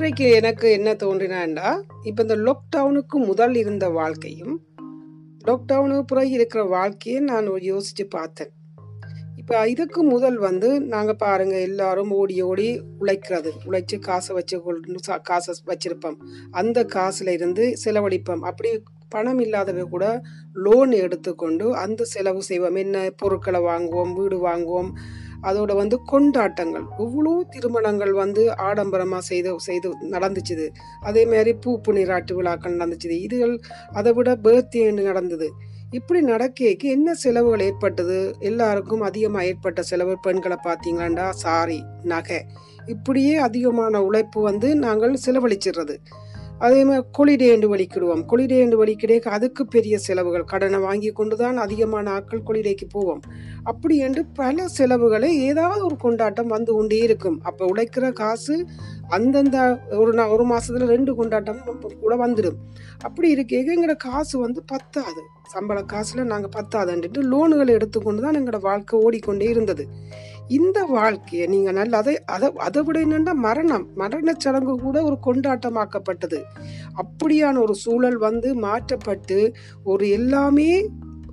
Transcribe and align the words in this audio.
இன்றைக்கு 0.00 0.30
எனக்கு 0.30 0.70
என்ன 0.70 0.92
தோன்றினா 0.92 1.82
இப்போ 2.02 2.22
இந்த 2.22 2.36
லாக்டவுனுக்கு 2.36 3.14
முதல் 3.14 3.54
இருந்த 3.54 3.88
வாழ்க்கையும் 3.88 4.60
லாக்டவுனுக்கு 5.46 6.02
பிறகு 6.02 6.30
இருக்கிற 6.30 6.64
வாழ்க்கையை 6.64 7.22
நான் 7.22 7.60
யோசித்து 7.60 8.06
பார்த்தேன். 8.06 8.50
இப்போ 9.36 9.68
இதுக்கு 9.68 10.02
முதல் 10.02 10.38
வந்து 10.38 10.80
நாங்கள் 10.80 11.16
பாருங்க 11.16 11.60
எல்லாரும் 11.60 12.10
ஓடி 12.10 12.42
ஓடி 12.42 12.82
உழைக்கிறது. 13.00 13.50
உழைச்சி 13.66 13.98
காசை 13.98 14.34
வச்சு 14.34 14.62
கொண்டு 14.62 14.94
சா- 15.08 15.20
காசை 15.20 15.54
வச்சிருப்போம். 15.66 16.16
அந்த 16.50 16.84
காசுல 16.84 17.28
இருந்து 17.28 17.76
செலவழிப்போம். 17.84 18.40
அப்படி 18.40 18.82
பணம் 19.08 19.38
இல்லாதவங்க 19.38 19.88
கூட 19.88 20.22
லோன் 20.52 20.90
எடுத்துக்கொண்டு 20.90 21.76
அந்த 21.76 22.04
செலவு 22.04 22.42
செய்வோம். 22.42 22.74
என்ன 22.74 23.10
பொருட்களை 23.16 23.60
வாங்குவோம் 23.60 24.14
வீடு 24.14 24.46
வாங்குவோம் 24.46 24.90
அதோட 25.42 25.74
வந்து 25.74 25.96
கொண்டாட்டங்கள். 26.04 26.84
இவ்வளோ 26.98 27.32
திருமணங்கள் 27.50 28.12
வந்து 28.12 28.42
ஆடம்பரமாக 28.54 29.20
செய்து 29.20 29.60
செய்து 29.60 29.90
நடந்துச்சுது. 30.10 30.68
அதே 31.00 31.26
மாதிரி 31.26 31.52
பூப்பு 31.66 31.92
நீராட்டு 31.92 32.34
விழாக்கள் 32.34 32.76
நடந்துச்சுது. 32.76 33.18
இதுகள் 33.26 33.58
அதை 33.92 34.12
விட 34.12 34.36
பேர்த்டேன்னு 34.36 35.02
நடந்தது. 35.02 35.50
இப்படி 35.90 36.20
நடக்கேக்கு 36.24 36.86
என்ன 36.96 37.14
செலவுகள் 37.14 37.60
ஏற்பட்டது? 37.60 38.36
எல்லாருக்கும் 38.40 39.00
அதிகமாக 39.00 39.44
ஏற்பட்ட 39.44 39.82
செலவு 39.82 40.18
பெண்களை 40.20 40.56
பார்த்தீங்களாண்டா 40.64 41.30
சாரி 41.30 41.82
நகை. 42.02 42.40
இப்படியே 42.86 43.36
அதிகமான 43.36 44.02
உழைப்பு 44.02 44.42
வந்து 44.42 44.76
நாங்கள் 44.76 45.22
செலவழிச்சிடுறது. 45.26 45.96
அதே 46.60 46.80
மாதிரி 46.84 47.04
கொலிடே 47.18 47.48
என்று 47.50 47.68
வலிக்கிடுவோம். 47.74 48.22
கொலிடே 48.32 48.58
என்று 48.58 48.78
வலிக்கிடையே 48.84 49.20
அதுக்கு 49.36 49.62
பெரிய 49.66 49.98
செலவுகள். 49.98 50.44
கடனை 50.44 50.78
வாங்கி 50.80 51.10
கொண்டு 51.10 51.36
தான் 51.36 51.56
அதிகமான 51.56 52.10
ஆட்கள் 52.10 52.46
கொலிடேக்கு 52.48 52.86
போவோம். 52.92 53.22
அப்படி 53.62 53.96
என்று 53.96 54.24
பல 54.34 54.66
செலவுகளை 54.68 55.30
ஏதாவது 55.40 55.84
ஒரு 55.84 55.96
கொண்டாட்டம் 55.96 56.46
வந்து 56.46 56.72
கொண்டே 56.72 56.98
இருக்கும். 56.98 57.38
அப்போ 57.42 57.64
உழைக்கிற 57.66 58.12
காசு 58.12 58.56
அந்தந்த 59.16 59.58
ஒரு 60.00 60.10
நா 60.12 60.24
ஒரு 60.34 60.44
மாதத்தில் 60.44 60.90
ரெண்டு 60.94 61.14
கொண்டாட்டம் 61.14 61.60
கூட 62.02 62.14
வந்துடும் 62.24 62.58
அப்படி 63.06 63.28
இருக்க. 63.30 63.52
எங்களோட 63.56 63.94
காசு 64.06 64.34
வந்து 64.38 64.60
பத்தாது. 64.66 65.22
சம்பள 65.52 65.78
காசில் 65.92 66.30
நாங்கள் 66.32 66.54
பத்தாதுன்ட்டு 66.56 67.22
லோனுகளை 67.32 67.72
எடுத்துக்கொண்டு 67.78 68.22
தான் 68.22 68.38
எங்களோட 68.40 68.60
வாழ்க்கை 68.60 69.00
ஓடிக்கொண்டே 69.00 69.48
இருந்தது. 69.48 69.84
இந்த 70.58 70.78
வாழ்க்கையை 70.96 71.46
நீங்கள் 71.46 71.76
நல்ல 71.78 71.96
அதை 71.96 72.14
அதை 72.34 72.48
அதை 72.66 72.80
விட 72.82 72.96
என்னென்னா 73.00 73.34
மரணம். 73.46 73.86
மரணச் 73.96 74.42
சடங்கு 74.44 74.74
கூட 74.76 74.96
ஒரு 75.08 75.16
கொண்டாட்டமாக்கப்பட்டது. 75.26 76.40
அப்படியான 77.02 77.60
ஒரு 77.62 77.74
சூழல் 77.74 78.18
வந்து 78.26 78.48
மாற்றப்பட்டு 78.66 79.38
ஒரு 79.84 80.06
எல்லாமே 80.10 80.70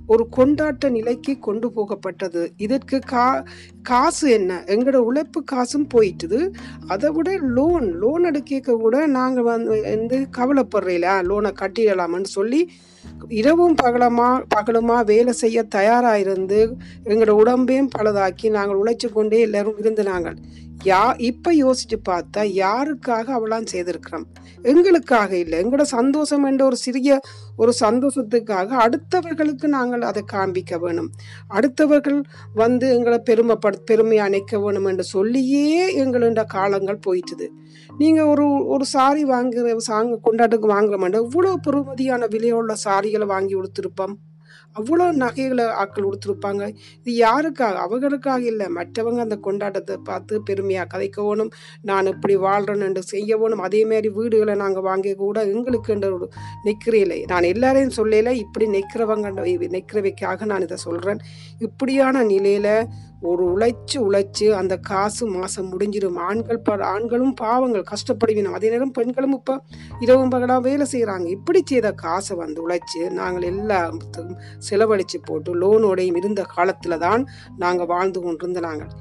ஒரு 0.08 0.26
கொண்டாட்ட 0.36 0.90
நிலைக்கு 0.90 1.38
கொண்டு 1.38 1.68
போகப்பட்டது. 1.72 2.42
இதற்கு 2.56 2.98
கா 3.06 3.44
காசு 3.82 4.30
என்ன? 4.30 4.64
எங்களோட 4.66 5.00
உழைப்பு 5.10 5.44
காசும் 5.44 5.88
போயிட்டுது. 5.94 6.40
அதை 6.86 7.10
விட 7.10 7.30
லோன் 7.56 7.88
லோன் 7.94 8.24
எடுக்க 8.24 8.76
கூட 8.76 9.06
நாங்கள் 9.06 9.42
வந்து 9.42 9.76
வந்து 9.84 10.18
கவலைப்படுறீங்களா 10.36 11.14
லோனை 11.28 11.50
கட்டிடலாமன்னு 11.60 12.30
சொல்லி 12.38 12.60
இரவும் 13.28 13.76
பகலமா 13.82 14.28
பகலுமா 14.54 15.04
வேலை 15.04 15.32
செய்ய 15.32 15.62
தயாராக 15.62 16.18
இருந்து 16.18 16.58
எங்களோட 17.04 17.34
உடம்பையும் 17.42 17.92
பழுதாக்கி 17.98 18.50
நாங்கள் 18.50 18.80
உழைச்சு 18.82 19.08
கொண்டே 19.12 19.40
எல்லாரும் 19.40 19.78
இருந்து 19.78 20.02
நாங்கள் 20.02 20.36
யா 20.84 21.14
இப்போ 21.16 21.52
யோசிச்சு 21.54 21.96
பார்த்தா 22.08 22.42
யாருக்காக 22.64 23.26
அவளாம் 23.38 23.66
செய்திருக்கிறோம் 23.72 24.26
எங்களுக்காக 24.62 25.38
இல்லை. 25.38 25.64
எங்களோட 25.64 25.80
சந்தோஷம் 25.80 26.44
என்ற 26.44 26.64
ஒரு 26.64 26.76
சிறிய 26.76 27.18
ஒரு 27.56 27.72
சந்தோஷத்துக்காக 27.80 28.76
அடுத்தவர்களுக்கு 28.84 29.66
நாங்கள் 29.66 30.00
அதை 30.00 30.22
காண்பிக்க 30.22 30.78
வேணும். 30.78 31.10
அடுத்தவர்கள் 31.48 32.22
வந்து 32.54 32.88
எங்களை 32.96 33.18
பெருமைப்படு 33.30 33.78
பெருமை 33.84 34.18
அணைக்க 34.18 34.60
வேணும் 34.60 34.84
என்று 34.84 35.04
சொல்லியே 35.04 36.04
எங்களோட 36.04 36.44
காலங்கள் 36.46 37.04
போயிட்டுது. 37.06 37.48
நீங்கள் 37.98 38.24
ஒரு 38.24 38.66
ஒரு 38.66 38.84
சாரி 38.84 39.24
வாங்குற 39.24 39.76
சாங்க 39.90 40.20
கொண்டாட்டுக்கு 40.22 40.68
வாங்குறோம்னா 40.76 41.22
இவ்வளோ 41.28 41.54
பெறுமதியான 41.66 42.28
விலையுள்ள 42.36 42.74
சாரிகளை 42.84 43.26
வாங்கி 43.26 43.54
கொடுத்துருப்போம்? 43.54 44.16
அவ்வளோ 44.78 45.06
நகைகளை 45.22 45.66
ஆட்கள் 45.82 46.08
கொடுத்துருப்பாங்க 46.08 46.62
இது 47.04 47.12
யாருக்காக? 47.26 47.74
அவர்களுக்காக 47.86 48.42
இல்லை. 48.52 48.66
மற்றவங்க 48.78 49.20
அந்த 49.26 49.38
கொண்டாட்டத்தை 49.46 49.96
பார்த்து 50.10 50.42
பெருமையாக 50.50 50.88
கதைக்கணும். 50.94 51.52
நான் 51.90 52.12
இப்படி 52.14 52.36
வாழ்கிறேன் 52.46 53.02
செய்ய 53.14 53.36
வேணும் 53.42 53.64
அதேமாரி 53.68 54.08
வீடுகளை 54.18 54.54
நாங்கள் 54.64 54.86
வாங்கி 54.88 55.12
கூட 55.24 55.38
எங்களுக்கு 55.54 55.96
ஒரு 56.18 56.28
நிற்கிறீலை. 56.68 57.18
நான் 57.32 57.50
எல்லாரையும் 57.52 57.96
சொல்லல 57.98 58.32
இப்படி 58.44 58.66
நிற்கிறவங்க 58.76 59.26
நிற்கிறவைக்காக 59.76 60.46
நான் 60.52 60.64
இதை 60.68 60.76
சொல்கிறேன் 60.86 61.20
இப்படியான 61.66 62.22
நிலையில் 62.32 62.72
ஒரு 63.28 63.44
உழைச்சு 63.52 63.96
உழைச்சு 64.06 64.46
அந்த 64.58 64.74
காசு 64.88 65.24
மாதம் 65.26 65.70
முடிஞ்சிடும் 65.70 66.18
ஆண்கள் 66.26 66.60
ப 66.66 66.76
ஆண்களும் 66.90 67.32
பாவங்கள் 67.40 67.86
கஷ்டப்படுவினோம். 67.90 68.56
அதே 68.58 68.68
நேரம் 68.70 68.92
பெண்களும் 68.98 69.34
இப்போ 69.38 69.54
இரவும் 70.04 70.32
பகலாக 70.34 70.60
வேலை 70.66 70.86
செய்கிறாங்க. 70.92 71.26
இப்படி 71.36 71.60
செய்த 71.70 71.90
காசை 72.04 72.36
வந்து 72.36 72.60
உழைச்சி 72.66 73.00
நாங்கள் 73.20 73.46
எல்லாத்துக்கும் 73.52 74.38
செலவழித்து 74.68 75.18
போட்டு 75.28 75.50
லோனோடையும் 75.62 76.18
இருந்த 76.20 76.42
காலத்தில் 76.54 77.02
தான் 77.06 77.22
நாங்கள் 77.64 77.90
வாழ்ந்து 77.92 78.20
கொண்டிருந்த 78.24 78.62
நாங்கள். 78.68 78.92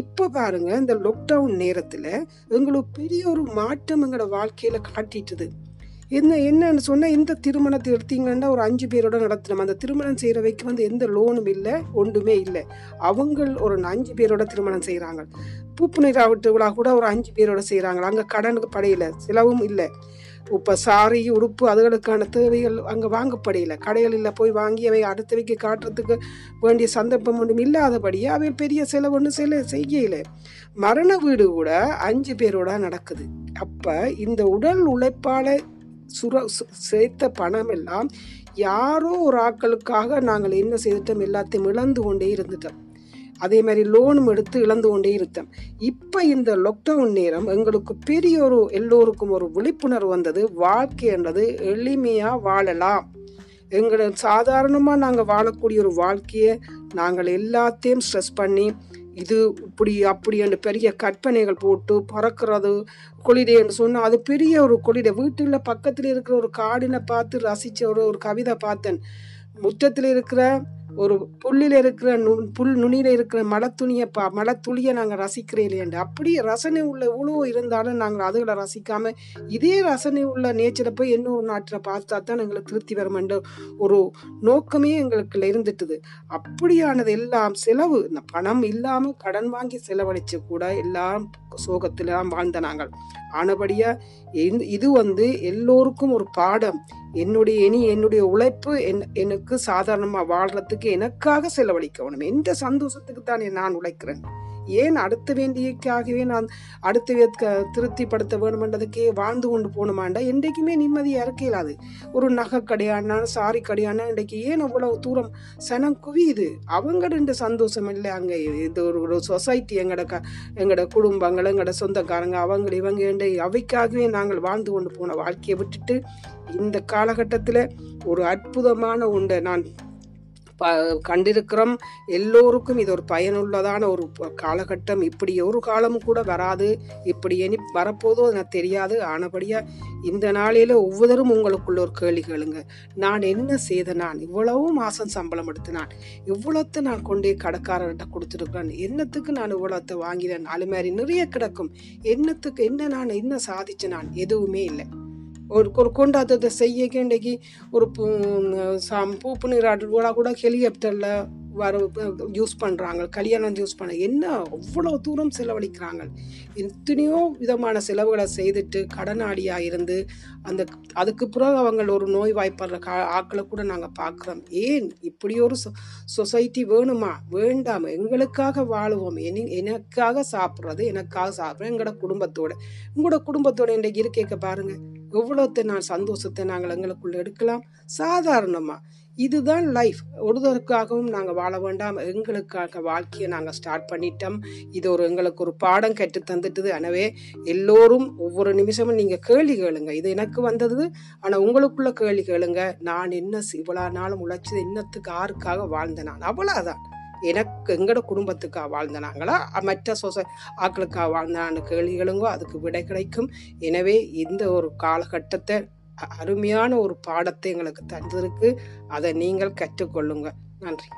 இப்போ 0.00 0.24
பாருங்கள் 0.38 0.80
இந்த 0.82 0.96
லாக்டவுன் 1.06 1.60
நேரத்தில் 1.64 2.10
எங்களுக்கு 2.56 2.96
பெரிய 3.00 3.22
ஒரு 3.34 3.44
மாற்றம் 3.60 4.04
எங்களோட 4.06 4.26
வாழ்க்கையில் 4.38 4.86
காட்டிட்டுது. 4.90 5.48
என்ன 6.18 6.32
என்னன்னு 6.48 6.82
சொன்னால் 6.88 7.14
இந்த 7.16 7.32
திருமணத்தை 7.44 7.90
எடுத்தீங்கன்னா 7.94 8.48
ஒரு 8.54 8.62
அஞ்சு 8.64 8.86
பேரோட 8.92 9.16
நடத்தினோம் 9.22 9.62
அந்த 9.64 9.76
திருமணம் 9.82 10.18
செய்கிறவைக்கு 10.22 10.64
வந்து 10.68 10.82
எந்த 10.88 11.04
லோனும் 11.14 11.48
இல்லை 11.54 11.74
ஒன்றுமே 12.00 12.34
இல்லை. 12.46 12.62
அவங்க 13.08 13.46
ஒரு 13.66 13.76
அஞ்சு 13.92 14.12
பேரோட 14.18 14.44
திருமணம் 14.52 14.86
செய்கிறாங்க 14.88 15.22
பூப்புனிராவட்டு 15.78 16.52
விழா 16.56 16.68
கூட 16.78 16.88
ஒரு 16.98 17.06
அஞ்சு 17.12 17.30
பேரோட 17.38 17.62
செய்கிறாங்க 17.70 18.10
அங்கே 18.10 18.24
கடனுக்கு 18.34 18.68
படையில 18.76 19.06
செலவும் 19.24 19.64
இல்லை. 19.68 19.86
இப்போ 20.52 20.76
சாரி 20.76 21.30
உடுப்பு 21.30 21.68
அதுகளுக்கான 21.68 22.28
தேவைகள் 22.28 22.82
அங்கே 22.82 23.06
வாங்கப்படையில 23.06 23.76
கடைகளில் 23.78 24.34
போய் 24.34 24.50
வாங்கி 24.50 24.86
அவை 24.86 25.02
அடுத்தவைக்கு 25.02 25.54
காட்டுறதுக்கு 25.62 26.16
வேண்டிய 26.60 26.88
சந்தர்ப்பம் 26.88 27.38
ஒன்றும் 27.38 27.58
இல்லாதபடியே 27.58 28.24
அவை 28.24 28.50
பெரிய 28.50 28.84
செலவு 28.84 29.14
ஒன்றும் 29.14 29.36
செல 29.36 29.64
செய்யல. 29.70 30.22
மரண 30.74 31.16
வீடு 31.16 31.46
கூட 31.46 31.86
அஞ்சு 31.86 32.34
பேரோட 32.34 32.78
நடக்குது. 32.78 33.24
அப்போ 33.60 34.10
இந்த 34.10 34.44
உடல் 34.44 34.80
உழைப்பால் 34.80 35.60
சுர 36.06 36.44
சேர்த்த 36.70 37.28
பணம் 37.28 37.68
எல்லாம் 37.68 38.08
யாரோ 38.54 39.18
ஒரு 39.18 39.38
ஆட்களுக்காக 39.38 40.20
நாங்கள் 40.20 40.50
என்ன 40.50 40.76
செய்துட்டோம்? 40.84 41.22
எல்லாத்தையும் 41.22 41.66
இழந்து 41.66 42.02
கொண்டே 42.02 42.34
இருந்துட்டோம். 42.34 42.83
அதே 43.38 43.62
மாதிரி 43.62 43.90
லோனும் 43.90 44.26
எடுத்து 44.26 44.60
இழந்து 44.60 44.88
கொண்டே 44.88 45.12
இருந்தேன் 45.12 45.48
இப்போ 45.78 46.24
இந்த 46.24 46.56
லாக்டவுன் 46.56 47.12
நேரம் 47.12 47.46
எங்களுக்கு 47.46 47.96
பெரிய 48.04 48.42
ஒரு 48.42 48.68
எல்லோருக்கும் 48.70 49.30
ஒரு 49.30 49.50
விழிப்புணர்வு 49.50 50.08
வந்தது. 50.08 50.52
வாழ்க்கை 50.54 51.08
என்றது 51.08 51.56
எளிமையாக 51.60 52.42
வாழலாம். 52.42 53.12
எங்களை 53.68 54.10
சாதாரணமாக 54.12 54.98
நாங்கள் 54.98 55.24
வாழக்கூடிய 55.24 55.78
ஒரு 55.78 55.92
வாழ்க்கையை 55.94 56.58
நாங்கள் 56.94 57.26
எல்லாத்தையும் 57.26 58.04
ஸ்ட்ரெஸ் 58.12 58.34
பண்ணி 58.34 58.74
இது 59.14 59.54
இப்படி 59.56 60.04
அப்படி 60.04 60.38
என்று 60.38 60.58
பெரிய 60.58 60.92
கற்பனைகள் 60.92 61.54
போட்டு 61.54 62.04
பறக்கிறது 62.14 62.84
கொளிடேன்னு 63.24 63.68
சொன்னால் 63.68 64.02
அது 64.02 64.20
பெரிய 64.20 64.62
ஒரு 64.62 64.80
கொளிடை 64.84 65.10
வீட்டில் 65.10 65.60
பக்கத்தில் 65.62 66.04
இருக்கிற 66.04 66.36
ஒரு 66.36 66.50
காடினை 66.58 66.98
பார்த்து 67.06 67.38
ரசித்த 67.38 67.86
ஒரு 67.86 68.06
ஒரு 68.06 68.18
கவிதை 68.18 68.54
பார்த்தேன். 68.54 69.00
முற்றத்தில் 69.60 70.04
இருக்கிற 70.04 70.62
ஒரு 70.96 71.28
புல்லில் 71.38 71.72
இருக்கிற 71.72 72.16
நு 72.16 72.32
புல் 72.52 72.74
நுனியில் 72.74 73.10
இருக்கிற 73.12 73.44
மலத்துணியை 73.44 74.06
பா 74.12 74.24
மலத்துளியை 74.34 74.92
நாங்கள் 74.92 75.18
ரசிக்கிறேன் 75.18 75.66
இல்லையாண்டு 75.68 75.94
அப்படி 75.94 76.40
ரசனை 76.40 76.82
உள்ள 76.82 77.04
இவ்வளோ 77.06 77.46
இருந்தாலும் 77.46 77.96
நாங்கள் 77.96 78.26
அதுகளை 78.26 78.54
ரசிக்காமல் 78.54 79.16
இதே 79.48 79.82
ரசனை 79.82 80.22
உள்ள 80.22 80.52
நேச்சரை 80.52 80.90
போய் 80.90 81.10
இன்னொரு 81.10 81.46
நாட்டில் 81.46 81.80
பார்த்தா 81.80 82.22
தான் 82.22 82.38
எங்களுக்கு 82.38 82.70
திருப்தி 82.72 82.94
வருமென்ற 82.94 83.40
ஒரு 83.78 84.10
நோக்கமே 84.40 85.02
எங்களுக்குள்ள 85.02 85.44
இருந்துட்டுது. 85.44 85.96
அப்படியானது 86.26 87.12
எல்லாம் 87.12 87.54
செலவு. 87.54 88.06
இந்த 88.08 88.20
பணம் 88.32 88.62
இல்லாமல் 88.62 89.16
கடன் 89.16 89.48
வாங்கி 89.48 89.80
செலவழிச்சு 89.88 90.38
கூட 90.48 90.74
எல்லாம் 90.74 91.30
சோகத்தில் 91.54 92.12
வாழ்ந்த 92.28 92.60
நாங்கள் 92.60 92.90
ஆனபடியாக 93.32 94.00
இது 94.66 94.92
வந்து 94.92 95.42
எல்லோருக்கும் 95.42 96.12
ஒரு 96.12 96.26
பாடம். 96.32 96.78
என்னுடைய 97.12 97.64
இனி 97.66 97.82
என்னுடைய 97.82 98.26
உழைப்பு 98.26 98.82
என் 98.82 99.02
எனக்கு 99.12 99.58
சாதாரணமாக 99.58 100.34
வாழ்கிறதுக்கு 100.34 100.84
எனக்காக 100.84 101.50
செலவழிக்கணும். 101.56 102.24
எந்த 102.24 102.54
சந்தோஷத்துக்கு 102.54 103.22
தான் 103.22 103.40
நான் 103.40 103.78
உழைக்கிறேன்? 103.80 104.42
ஏன் 104.66 104.96
அடுத்த 104.96 105.34
வேண்டியக்காகவே 105.34 106.24
நான் 106.24 106.46
அடுத்த 106.80 107.28
திருப்திப்படுத்த 107.74 108.36
வேணுமென்றதுக்கே 108.36 109.12
வாழ்ந்து 109.14 109.48
கொண்டு 109.48 109.68
போகணுமாண்டா? 109.68 110.26
என்றைக்குமே 110.26 110.76
நிம்மதியாக 110.76 111.24
இருக்க 111.24 111.44
இயலாது 111.44 111.76
ஒரு 112.12 112.30
நகை 112.30 112.60
கடையானா 112.60 113.22
சாரி 113.22 113.60
கடையானா 113.68 114.08
இன்றைக்கு 114.08 114.42
ஏன் 114.42 114.60
அவ்வளவு 114.60 114.98
தூரம் 115.00 115.30
சனம் 115.70 115.96
குவியுது? 116.06 116.48
அவங்க 116.64 117.08
ரெண்டு 117.08 117.34
சந்தோஷம் 117.34 117.88
இல்லை. 117.88 118.10
அங்கே 118.10 118.42
இது 118.42 118.84
ஒரு 118.86 119.00
ஒரு 119.00 119.20
சொசைட்டி 119.20 119.76
எங்களோட 119.76 120.04
க 120.04 120.22
எங்களோட 120.54 120.86
குடும்பங்கள் 120.86 121.44
எங்களோட 121.44 121.68
சொந்தக்காரங்க 121.68 122.36
அவங்க 122.36 122.74
இவங்க 122.74 123.24
அவைக்காகவே 123.46 124.08
நாங்கள் 124.08 124.38
வாழ்ந்து 124.38 124.70
கொண்டு 124.70 124.90
போன 124.98 125.14
வாழ்க்கையை 125.14 125.58
விட்டுட்டு 125.58 126.02
இந்த 126.60 126.80
காலகட்டத்தில் 126.80 127.70
ஒரு 128.04 128.24
அற்புதமான 128.24 129.08
உண்டை 129.08 129.40
நான் 129.40 129.64
ப 130.56 130.72
கண்டிருக்கிறோம். 131.08 131.74
எல்லோருக்கும் 132.06 132.78
இது 132.78 132.92
ஒரு 132.92 133.04
பயனுள்ளதான 133.12 133.88
ஒரு 133.88 134.10
காலகட்டம். 134.42 135.02
இப்படி 135.02 135.40
ஒரு 135.40 135.58
காலமும் 135.58 136.04
கூட 136.04 136.22
வராது. 136.22 136.78
இப்படி 137.04 137.36
இனி 137.36 137.56
வரப்போதோ 137.74 138.30
எனக்கு 138.30 138.48
தெரியாது. 138.48 139.02
ஆனபடியாக 139.02 139.68
இந்த 140.02 140.32
நாளையில் 140.32 140.74
ஒவ்வொருத்தரும் 140.74 141.34
உங்களுக்குள்ள 141.34 141.78
ஒரு 141.78 141.90
கேள்வி 141.92 142.24
கேளுங்க. 142.28 142.62
நான் 142.94 143.22
என்ன 143.22 143.56
செய்த 143.56 143.92
நான் 143.92 144.18
இவ்வளவு 144.18 144.72
மாதம் 144.72 145.08
சம்பளம் 145.08 145.46
எடுத்தினான். 145.46 145.92
இவ்வளோத்தை 146.26 146.80
நான் 146.80 147.02
கொண்டே 147.02 147.36
கடைக்காரர்கிட்ட 147.44 148.06
கொடுத்துருக்கிறேன். 148.14 148.72
என்னத்துக்கு 148.78 149.32
நான் 149.32 149.54
இவ்வளோத்தை 149.54 149.92
வாங்கினேன்? 149.92 150.44
அது 150.44 150.66
மாதிரி 150.66 150.90
நிறைய 150.90 151.26
கிடக்கும். 151.26 151.72
என்னத்துக்கு 152.02 152.64
என்ன 152.64 152.86
நான் 152.86 153.08
என்ன 153.08 153.38
சாதிச்சேன் 153.46 153.94
நான் 153.96 154.10
எதுவுமே 154.12 154.64
இல்லை. 154.64 154.86
ஒரு 155.48 155.70
ஒரு 155.74 155.90
கொண்டாட்டத்தை 155.94 156.50
செய்யக்கே 156.58 157.00
இன்றைக்கி 157.04 157.38
ஒரு 157.70 157.90
பூ 157.90 158.04
சாம் 158.76 159.18
பூப்பு 159.24 159.48
நீராட்டு 159.48 159.86
கூட 159.86 160.30
ஹெலிகாப்டரில் 160.42 161.26
வர 161.52 161.78
யூஸ் 162.32 162.54
பண்ணுறாங்க 162.60 163.08
கல்யாணம் 163.08 163.54
யூஸ் 163.54 163.76
பண்ண 163.76 163.92
என்ன 163.94 164.38
அவ்வளோ 164.38 165.00
தூரம் 165.00 165.30
செலவழிக்கிறாங்க. 165.38 166.08
எத்தனையோ 166.54 167.34
விதமான 167.38 167.80
செலவுகளை 167.80 168.26
செய்துட்டு 168.36 168.86
கடனாளியாக 168.96 169.62
இருந்து 169.62 170.06
அந்த 170.42 170.64
அதுக்கு 170.92 171.28
பிறகு 171.28 171.56
அவங்க 171.56 171.92
ஒரு 171.92 172.08
நோய் 172.08 172.32
வாய்ப்படுற 172.32 172.78
கா 172.78 172.96
ஆக்களை 173.18 173.46
கூட 173.46 173.62
நாங்கள் 173.62 173.94
பார்க்குறோம் 174.00 174.42
ஏன்? 174.48 174.92
இப்படி 175.00 175.40
ஒரு 175.40 175.54
சொ 175.54 175.70
சொசைட்டி 176.04 176.64
வேணுமா? 176.64 177.12
வேண்டாம். 177.30 177.84
எங்களுக்காக 177.84 178.64
வாழுவோம். 178.64 179.18
என 179.18 179.40
எனக்காக 179.40 180.24
சாப்பிட்றது 180.32 180.84
எனக்காக 180.84 181.30
சாப்பிட்றேன் 181.42 181.72
எங்களோட 181.72 181.96
குடும்பத்தோட 182.00 182.52
உங்களோட 182.96 183.22
குடும்பத்தோட 183.26 183.70
இன்றைக்கு 183.70 184.02
இருக்கேக்க 184.02 184.36
பாருங்கள் 184.36 184.93
எவ்வளோத்தை 185.20 185.62
நான் 185.72 185.88
சந்தோஷத்தை 185.92 186.44
நாங்கள் 186.52 186.74
எங்களுக்குள்ள 186.76 187.16
எடுக்கலாம்? 187.22 187.64
சாதாரணமாக 188.00 188.80
இதுதான் 189.18 189.66
லைஃப் 189.76 189.98
ஒருத்தருக்காகவும் 190.26 191.10
நாங்கள் 191.14 191.36
வாழ 191.40 191.58
வேண்டாம். 191.64 191.98
எங்களுக்காக 192.12 192.80
வாழ்க்கையை 192.88 193.26
நாங்கள் 193.34 193.56
ஸ்டார்ட் 193.58 193.86
பண்ணிட்டோம். 193.92 194.38
இது 194.78 194.86
ஒரு 194.92 195.02
எங்களுக்கு 195.08 195.44
ஒரு 195.44 195.52
பாடம் 195.64 195.96
கற்று 196.00 196.22
தந்துட்டுது. 196.30 196.70
எனவே 196.78 197.04
எல்லோரும் 197.54 198.06
ஒவ்வொரு 198.26 198.52
நிமிஷமும் 198.60 198.98
நீங்கள் 199.00 199.22
கேள்வி 199.28 199.56
கேளுங்க. 199.62 199.92
இது 200.00 200.10
எனக்கு 200.16 200.40
வந்தது 200.48 200.86
ஆனால் 201.20 201.44
உங்களுக்குள்ள 201.46 201.92
கேள்வி 202.02 202.24
கேளுங்க. 202.30 202.62
நான் 202.90 203.16
என்ன 203.20 203.42
இவ்வளோ 203.60 203.86
நாளும் 204.00 204.24
உழைச்சது 204.26 204.60
இன்னத்துக்கு 204.66 205.12
ஆருக்காக 205.22 205.68
வாழ்ந்தேன் 205.76 206.10
நான்? 206.10 206.28
அவ்வளோதான் 206.32 206.82
எனக்கு 207.30 207.76
எங்களோட 207.76 208.00
குடும்பத்துக்காக 208.10 208.68
வாழ்ந்தனாங்களா 208.74 209.36
மற்ற 209.68 209.94
சொச 210.02 210.24
ஆக்களுக்காக 210.64 211.08
வாழ்ந்தான்னு 211.16 211.62
கேள்விகளுங்கோ 211.70 212.28
அதுக்கு 212.34 212.58
விடை 212.60 212.82
கிடைக்கும். 212.90 213.30
எனவே 213.68 213.96
இந்த 214.24 214.42
ஒரு 214.56 214.70
காலகட்டத்தை 214.84 215.56
அருமையான 216.20 216.70
ஒரு 216.84 216.94
பாடத்தை 217.08 217.52
எங்களுக்கு 217.52 217.82
தந்திருக்கு. 217.92 218.48
அதை 218.88 219.12
நீங்கள் 219.22 219.58
கற்றுக்கொள்ளுங்க. 219.62 220.30
நன்றி. 220.58 220.88